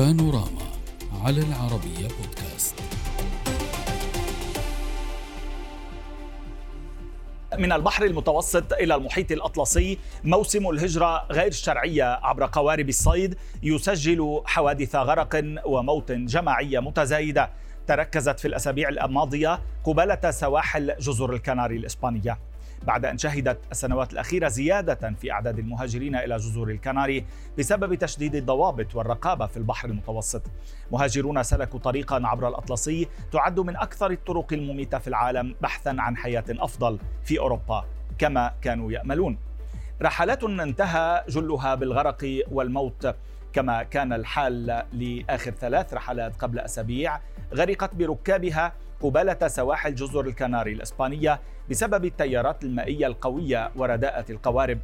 [0.00, 0.62] بانوراما
[1.24, 2.74] على العربية بودكاست.
[7.58, 14.96] من البحر المتوسط إلى المحيط الأطلسي موسم الهجرة غير الشرعية عبر قوارب الصيد يسجل حوادث
[14.96, 17.50] غرق وموت جماعية متزايدة.
[17.86, 22.38] تركزت في الأسابيع الماضية قبالة سواحل جزر الكناري الإسبانية.
[22.86, 27.24] بعد أن شهدت السنوات الأخيرة زيادة في أعداد المهاجرين إلى جزر الكناري
[27.58, 30.42] بسبب تشديد الضوابط والرقابة في البحر المتوسط.
[30.92, 36.44] مهاجرون سلكوا طريقا عبر الأطلسي تعد من أكثر الطرق المميتة في العالم بحثا عن حياة
[36.50, 37.84] أفضل في أوروبا
[38.18, 39.38] كما كانوا يأملون.
[40.02, 43.14] رحلات انتهى جلها بالغرق والموت.
[43.52, 47.20] كما كان الحال لآخر ثلاث رحلات قبل أسابيع
[47.54, 54.78] غرقت بركابها قبالة سواحل جزر الكناري الإسبانية بسبب التيارات المائية القوية ورداءة القوارب.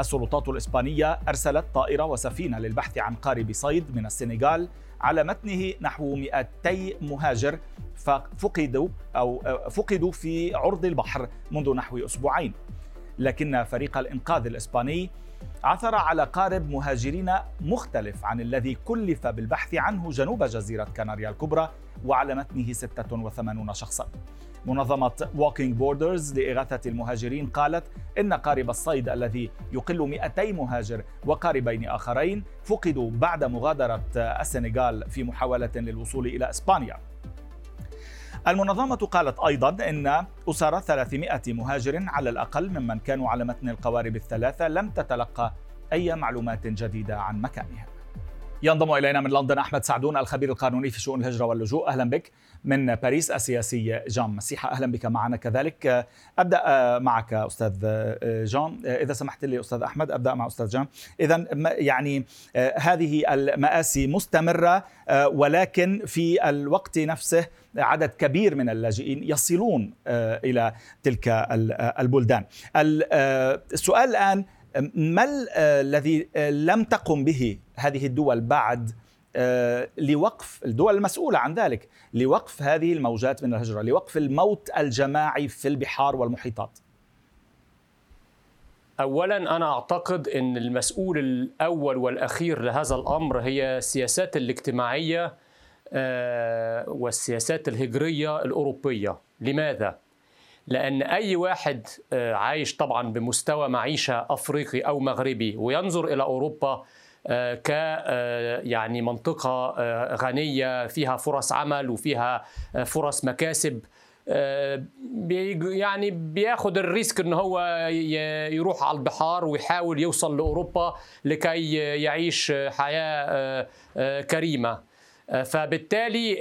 [0.00, 4.68] السلطات الإسبانية أرسلت طائرة وسفينة للبحث عن قارب صيد من السنغال
[5.00, 6.46] على متنه نحو 200
[7.00, 7.58] مهاجر
[7.94, 12.52] ففقدوا أو فقدوا في عرض البحر منذ نحو أسبوعين.
[13.18, 15.10] لكن فريق الإنقاذ الإسباني
[15.64, 21.70] عثر على قارب مهاجرين مختلف عن الذي كلف بالبحث عنه جنوب جزيرة كناريا الكبرى
[22.04, 24.08] وعلى متنه 86 شخصا.
[24.66, 27.84] منظمة Walking Borders لإغاثة المهاجرين قالت
[28.18, 35.70] إن قارب الصيد الذي يقل 200 مهاجر وقاربين آخرين فقدوا بعد مغادرة السنغال في محاولة
[35.76, 36.96] للوصول إلى إسبانيا.
[38.48, 44.68] المنظمة قالت أيضا أن أسر 300 مهاجر على الأقل ممن كانوا على متن القوارب الثلاثة
[44.68, 45.54] لم تتلقى
[45.92, 47.95] أي معلومات جديدة عن مكانهم
[48.62, 51.88] ينضم إلينا من لندن أحمد سعدون الخبير القانوني في شؤون الهجرة واللجوء.
[51.88, 52.30] أهلا بك
[52.64, 54.72] من باريس السياسي جان مسيحة.
[54.72, 56.06] أهلا بك معنا كذلك.
[56.38, 56.62] أبدأ
[56.98, 57.72] معك أستاذ
[58.44, 58.80] جان.
[58.84, 60.86] إذا سمحت لي أستاذ أحمد أبدأ مع أستاذ جان.
[61.20, 62.24] اذا يعني
[62.76, 64.84] هذه المآسي مستمرة
[65.26, 69.94] ولكن في الوقت نفسه عدد كبير من اللاجئين يصلون
[70.44, 70.72] إلى
[71.02, 71.28] تلك
[72.00, 72.44] البلدان.
[72.76, 74.44] السؤال الآن
[74.94, 75.26] ما
[75.56, 78.90] الذي لم تقم به هذه الدول بعد
[79.98, 86.16] لوقف الدول المسؤولة عن ذلك لوقف هذه الموجات من الهجرة لوقف الموت الجماعي في البحار
[86.16, 86.78] والمحيطات.
[89.00, 95.34] اولا أنا أعتقد إن المسؤول الأول والأخير لهذا الأمر هي السياسات الاجتماعية
[96.88, 99.18] والسياسات الهجرية الأوروبية.
[99.40, 99.98] لماذا؟
[100.66, 106.84] لأن أي واحد عايش طبعا بمستوى معيشة أفريقي أو مغربي وينظر إلى أوروبا
[107.64, 107.68] ك
[108.64, 109.74] يعني منطقة
[110.14, 112.44] غنية فيها فرص عمل وفيها
[112.84, 113.80] فرص مكاسب
[115.62, 117.86] يعني بياخد الريسك إن هو
[118.50, 120.94] يروح على البحار ويحاول يوصل لأوروبا
[121.24, 123.66] لكي يعيش حياة
[124.30, 124.80] كريمة.
[125.44, 126.36] فبالتالي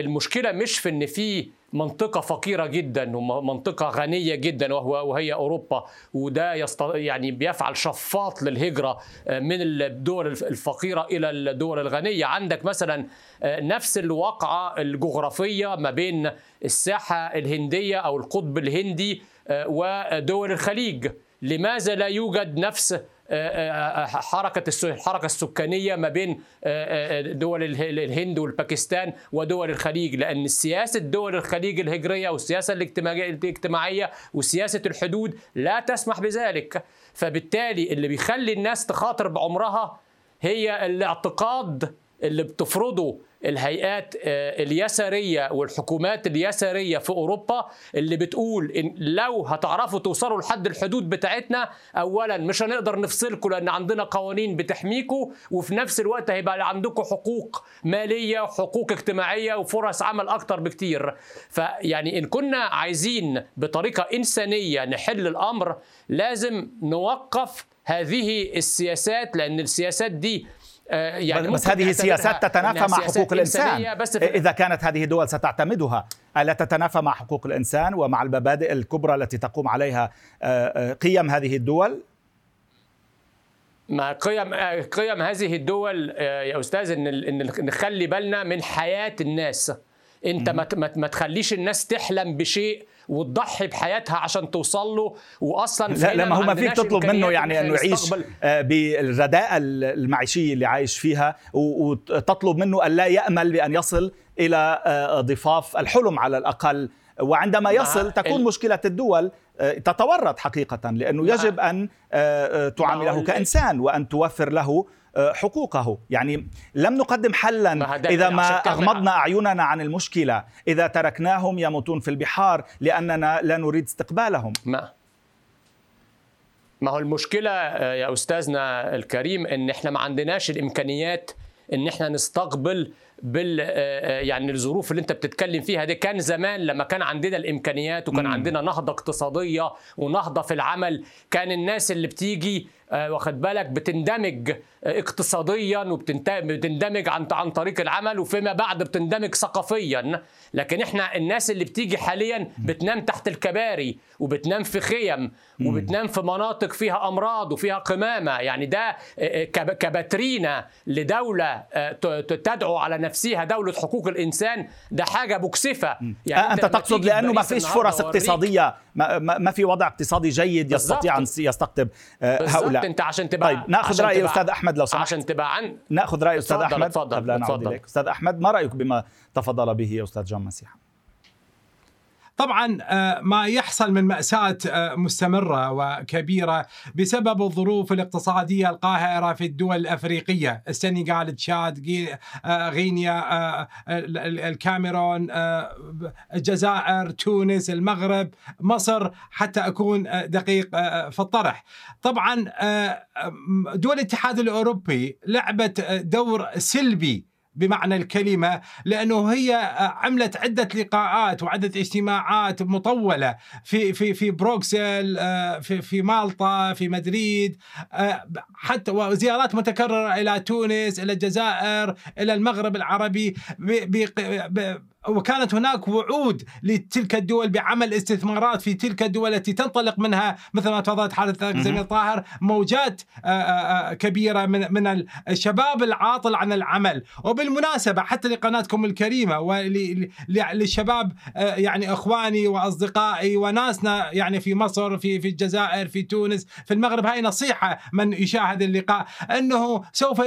[0.00, 5.84] المشكلة مش في إن في منطقة فقيرة جدا ومنطقه غنية جدا وهو وهي أوروبا
[6.14, 12.24] وده يست يعني بيفعل شفاط للهجرة من الدول الفقيرة إلى الدول الغنية.
[12.24, 13.06] عندك مثلا
[13.44, 16.30] نفس الواقعة الجغرافية ما بين
[16.64, 21.08] الساحة الهندية أو القطب الهندي ودول الخليج.
[21.42, 23.00] لماذا لا يوجد نفس
[24.06, 26.40] حركة الحركة السكانية ما بين
[27.38, 35.80] دول الهند والباكستان ودول الخليج لأن سياسة دول الخليج الهجرية والسياسة الاجتماعية وسياسة الحدود لا
[35.80, 36.84] تسمح بذلك.
[37.14, 40.00] فبالتالي اللي بيخلي الناس تخاطر بعمرها
[40.40, 47.64] هي الاعتقاد اللي بتفرضه الهيئات اليسارية والحكومات اليسارية في أوروبا
[47.94, 54.04] اللي بتقول إن لو هتعرفوا توصلوا لحد الحدود بتاعتنا أولا مش هنقدر نفصلكم لأن عندنا
[54.04, 61.14] قوانين بتحميكم وفي نفس الوقت هيبقى عندكم حقوق مالية وحقوق اجتماعية وفرص عمل أكتر بكتير.
[61.50, 65.76] فيعني إن كنا عايزين بطريقة إنسانية نحل الأمر
[66.08, 70.46] لازم نوقف هذه السياسات لأن السياسات دي
[70.90, 73.98] يعني بس هذه سياسات تتنافى مع حقوق الإنسان.
[73.98, 79.38] بس إذا كانت هذه الدول ستعتمدها ألا تتنافى مع حقوق الإنسان ومع المبادئ الكبرى التي
[79.38, 80.10] تقوم عليها
[81.02, 82.00] قيم هذه الدول؟
[83.88, 89.72] ما قيم قيم هذه الدول يا أستاذ إن إن نخلي بالنا من حياة الناس.
[90.26, 90.66] انت ما
[90.96, 95.14] ما تخليش الناس تحلم بشيء وتضحي بحياتها عشان توصل له.
[95.40, 100.66] واصلا لا لا ما هو ما فيك تطلب منه يعني انه يعيش بالرداءه المعيشية اللي
[100.66, 104.82] عايش فيها وتطلب منه أن لا يأمل بأن يصل إلى
[105.26, 106.88] ضفاف الحلم على الأقل.
[107.20, 111.88] وعندما يصل تكون مشكلة الدول تتورط حقيقة لأنه يجب أن
[112.74, 115.98] تعامله كإنسان وأن توفر له حقوقه.
[116.10, 120.44] يعني لم نقدم حلا إذا ما أغمضنا أعيننا عن المشكلة.
[120.68, 124.52] إذا تركناهم يموتون في البحار لأننا لا نريد استقبالهم.
[124.64, 124.92] ما؟
[126.80, 127.50] ما هو المشكلة
[127.94, 131.30] يا أستاذنا الكريم إن إحنا ما عندناش الإمكانيات
[131.72, 133.58] إن إحنا نستقبل بال
[134.28, 138.32] يعني الظروف اللي انت بتتكلم فيها دي كان زمان لما كان عندنا الإمكانيات وكان مم.
[138.32, 144.52] عندنا نهضة اقتصادية ونهضة في العمل كان الناس اللي بتيجي واخد بالك؟ بتندمج
[144.84, 150.22] اقتصاديا وبتندمج عن عن طريق العمل وفيما بعد بتندمج ثقافيا.
[150.54, 155.32] لكن إحنا الناس اللي بتيجي حاليا بتنام تحت الكباري وبتنام في خيم
[155.66, 158.38] وبتنام في مناطق فيها أمراض وفيها قمامة.
[158.38, 158.96] يعني ده
[159.54, 161.62] كباترينا لدولة
[162.28, 164.68] تدعو على نفسها دولة حقوق الإنسان.
[164.90, 165.96] ده حاجة مكسفة.
[166.26, 171.18] يعني إنت تقصد لأنه ما فيش فرص اقتصادية ما, ما في وضع اقتصادي جيد يستطيع
[171.18, 171.88] أن يستقطب
[172.22, 172.81] هؤلاء.
[172.84, 175.02] انت عشان تبقى طيب نأخذ رأي أستاذ أحمد لو سمحت.
[175.02, 176.90] عشان تبقى عن نأخذ رأي أستاذ أحمد.
[176.90, 180.78] تفضل قبل ان نعود اليك أستاذ أحمد ما رأيك بما تفضل به أستاذ جان مسيحة؟
[182.36, 182.78] طبعا
[183.22, 184.58] ما يحصل من مأساة
[184.96, 190.62] مستمرة وكبيرة بسبب الظروف الاقتصادية القاهرة في الدول الأفريقية.
[190.68, 191.86] السنغال تشاد
[192.46, 193.68] غينيا
[194.48, 195.26] الكاميرون
[196.34, 198.30] الجزائر تونس المغرب
[198.60, 200.70] مصر حتى أكون دقيق
[201.10, 201.64] في الطرح.
[202.02, 202.44] طبعا
[203.74, 212.62] دول الاتحاد الأوروبي لعبت دور سلبي بمعنى الكلمة لأنه هي عملت عدة لقاءات وعدة اجتماعات
[212.62, 215.16] مطولة في في في بروكسل
[215.62, 217.56] في في مالطا في مدريد
[218.54, 223.34] حتى وزيارات متكررة إلى تونس إلى الجزائر إلى المغرب العربي
[225.08, 230.80] وكانت هناك وعود لتلك الدول بعمل استثمارات في تلك الدول التي تنطلق منها مثل ما
[230.80, 233.02] تفضلت حالة زميل طاهر موجات
[233.98, 237.02] كبيرة من من الشباب العاطل عن العمل.
[237.24, 245.88] وبالمناسبة حتى لقناتكم الكريمة وللشباب يعني إخواني وأصدقائي وناسنا يعني في مصر في في الجزائر
[245.88, 250.22] في تونس في المغرب هاي نصيحة من يشاهد اللقاء أنه سوف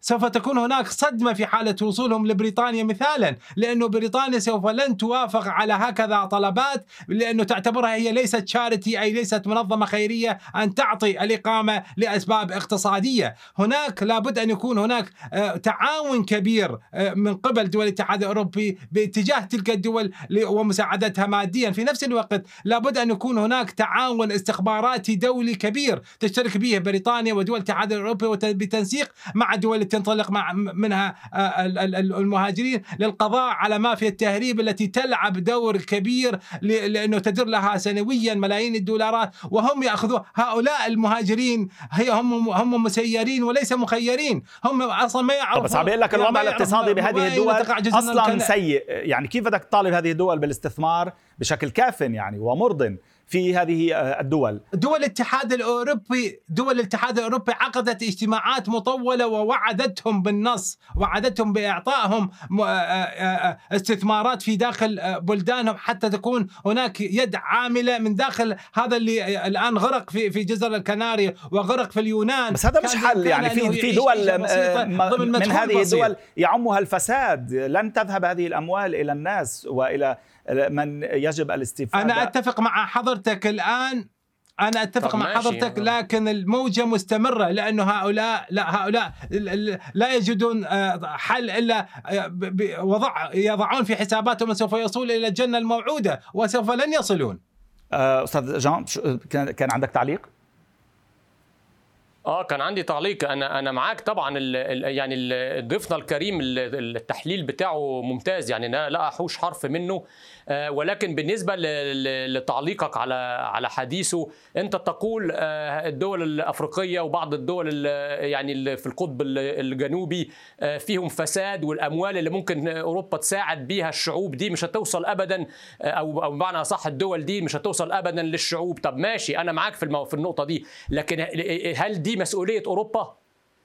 [0.00, 5.72] سوف تكون هناك صدمة في حالة وصولهم لبريطانيا مثالا لأنه بريطانيا سوف لن توافق على
[5.72, 12.52] هكذا طلبات لأنه تعتبرها هي ليست شارتي أي ليست منظمة خيرية أن تعطي الإقامة لأسباب
[12.52, 15.08] اقتصادية، هناك لابد أن يكون هناك
[15.62, 16.78] تعاون كبير
[17.16, 20.12] من قبل دول الاتحاد الأوروبي باتجاه تلك الدول
[20.46, 26.78] ومساعدتها ماديا، في نفس الوقت لابد أن يكون هناك تعاون استخباراتي دولي كبير تشترك به
[26.78, 30.30] بريطانيا ودول الاتحاد الأوروبي بتنسيق مع الدول التي تنطلق
[30.74, 31.14] منها
[31.96, 39.30] المهاجرين للقضاء على مافيا التهريب التي تلعب دور كبير لأنه تدر لها سنويا ملايين الدولارات
[39.50, 45.76] وهم يأخذون هؤلاء المهاجرين هي هم هم مسيرين وليس مخيرين هم أصلا ما يعرفون بس
[45.76, 47.54] عم لك الوضع الاقتصادي بهذه الدول
[47.98, 48.84] أصلا سيء.
[48.88, 52.96] يعني كيف بدك تطالب هذه الدول بالاستثمار بشكل كاف يعني ومرض؟
[53.26, 54.60] في هذه الدول.
[54.72, 62.30] دول الاتحاد الأوروبي دول الاتحاد الأوروبي عقدت اجتماعات مطولة ووعدتهم بالنص وعدتهم بإعطائهم
[63.72, 70.10] استثمارات في داخل بلدانهم حتى تكون هناك يد عاملة من داخل هذا اللي الآن غرق
[70.10, 72.52] في في جزر الكناري وغرق في اليونان.
[72.52, 73.50] بس هذا مش حل يعني.
[73.50, 74.38] في في دول
[75.28, 77.52] من هذه الدول يعمها الفساد.
[77.52, 80.16] لن تذهب هذه الأموال إلى الناس وإلى
[80.70, 82.02] من يجب الاستفادة.
[82.02, 83.13] أنا أتفق مع حضرتك
[83.46, 84.08] الآن
[84.60, 89.12] أنا أتفق مع حضرتك لكن الموجة مستمرة لأنه هؤلاء لا هؤلاء
[89.94, 90.66] لا يجدون
[91.04, 91.86] حل إلا
[92.80, 97.40] وضع يضعون في حساباتهم سوف يصول إلى الجنة الموعودة وسوف لن يصلون
[97.92, 98.84] أستاذ جان
[99.50, 100.33] كان عندك تعليق؟
[102.26, 103.30] آه كان عندي تعليق.
[103.30, 104.38] أنا أنا معاك طبعا.
[104.38, 105.16] ال ال يعني
[105.60, 108.50] ضيفنا الكريم التحليل بتاعه ممتاز.
[108.50, 110.04] يعني أنا لا أحوش حرف منه.
[110.48, 111.54] آه ولكن بالنسبة
[112.26, 113.14] لتعليقك على
[113.54, 117.86] على حديثه أنت تقول آه الدول الأفريقية وبعض الدول
[118.20, 124.50] يعني في القطب الجنوبي آه فيهم فساد والأموال اللي ممكن أوروبا تساعد بيها الشعوب دي
[124.50, 125.46] مش هتوصل ابدا
[125.82, 128.78] أو أو بمعنى أصح الدول دي مش هتوصل ابدا للشعوب.
[128.82, 130.64] طب ماشي أنا معاك في في النقطة دي.
[130.90, 131.26] لكن
[131.76, 133.16] هل دي مسؤولية أوروبا؟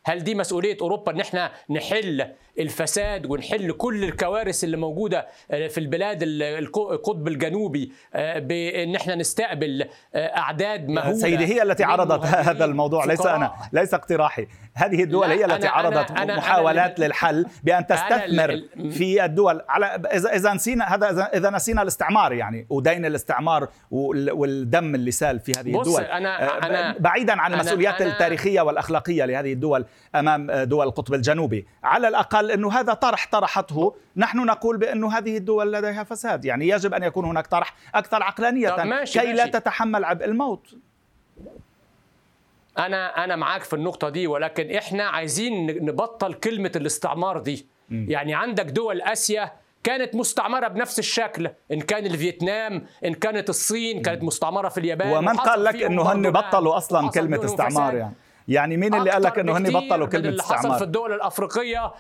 [0.06, 2.28] هل دي مسؤولية أوروبا إن إحنا نحل
[2.60, 11.18] الفساد ونحل كل الكوارث اللي موجودة في البلاد القطب الجنوبي بإن إحنا نستقبل أعداد مهولة
[11.18, 14.48] سيدي هي التي عرضت هذا الموضوع ليس أنا ليس اقتراحي.
[14.74, 18.62] هذه الدول هي التي أنا عرضت أنا محاولات أنا للحل بأن تستثمر
[18.92, 19.62] في الدول.
[19.70, 25.52] على اذا إذا نسينا هذا اذا نسينا الاستعمار يعني ودين الاستعمار والدم اللي سال في
[25.52, 26.04] هذه الدول.
[26.04, 29.86] أنا أنا بعيدا عن المسؤوليات التاريخية والأخلاقية لهذه الدول
[30.16, 31.68] أمام دول القطب الجنوبي.
[31.84, 33.96] على الأقل إنه هذا طرح طرحته.
[34.18, 36.46] نحن نقول بأنه هذه الدول لديها فساد.
[36.46, 38.70] يعني يجب أن يكون هناك طرح أكثر عقلانية.
[38.70, 39.34] كي ماشي.
[39.34, 40.76] لا تتحمل عبء الموت.
[42.78, 47.68] أنا أنا معاك في النقطة دي ولكن إحنا عايزين نبطل كلمة الاستعمار دي.
[47.90, 48.12] م.
[48.12, 49.52] يعني عندك دول آسيا
[49.84, 51.50] كانت مستعمرة بنفس الشكل.
[51.72, 55.18] إن كان الفيتنام إن كانت الصين كانت مستعمرة في اليابان.
[55.18, 58.14] ومن قال لك إنه هن بطلوا أصلا كلمة استعمار يعني.
[58.48, 61.14] يعني مين اللي قال لك إنه هن بطلوا كلمة اللي استعمار اللي حصل في الدول
[61.14, 61.92] الأفريقية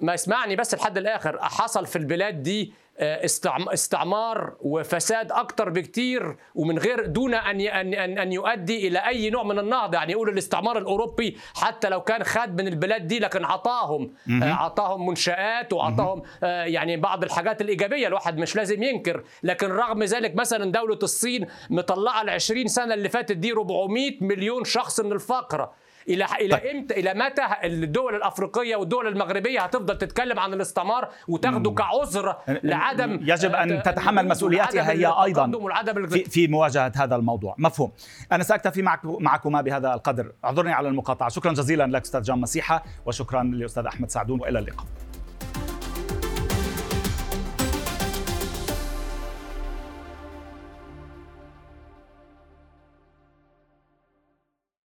[0.00, 3.24] ما اسمعني بس لحد الآخر حصل في البلاد دي آه،
[3.72, 9.58] استعمار وفساد أكثر بكثير ومن غير دون أن ان ان يؤدي إلى أي نوع من
[9.58, 15.06] النهضه يعني يقول الاستعمار الأوروبي حتى لو كان خد من البلاد دي لكن عطاهم عطاهم
[15.06, 19.24] منشآت وعطاهم آه، يعني بعض الحاجات الإيجابية الواحد مش لازم ينكر.
[19.42, 24.64] لكن رغم ذلك مثلا دولة الصين مطلعة ال 20 سنة اللي فاتت دي 400 مليون
[24.64, 25.70] شخص من الفقر.
[26.08, 26.66] إلى إلى طيب.
[26.66, 33.54] إمتى إلى متى الدول الأفريقية والدول المغربية هتفضل تتكلم عن الاستعمار وتاخده كعذر لعدم يجب
[33.54, 35.50] أن تتحمل مسؤولياتها هي أيضا
[36.06, 37.54] في, في مواجهة هذا الموضوع.
[37.58, 37.92] مفهوم.
[38.32, 40.32] أنا سأكتفي معك معكما بهذا القدر.
[40.44, 41.28] اعذرني على المقاطعة.
[41.28, 44.86] شكرا جزيلا لك أستاذ جان مسيحة وشكرا للأستاذ أحمد سعدون وإلى اللقاء.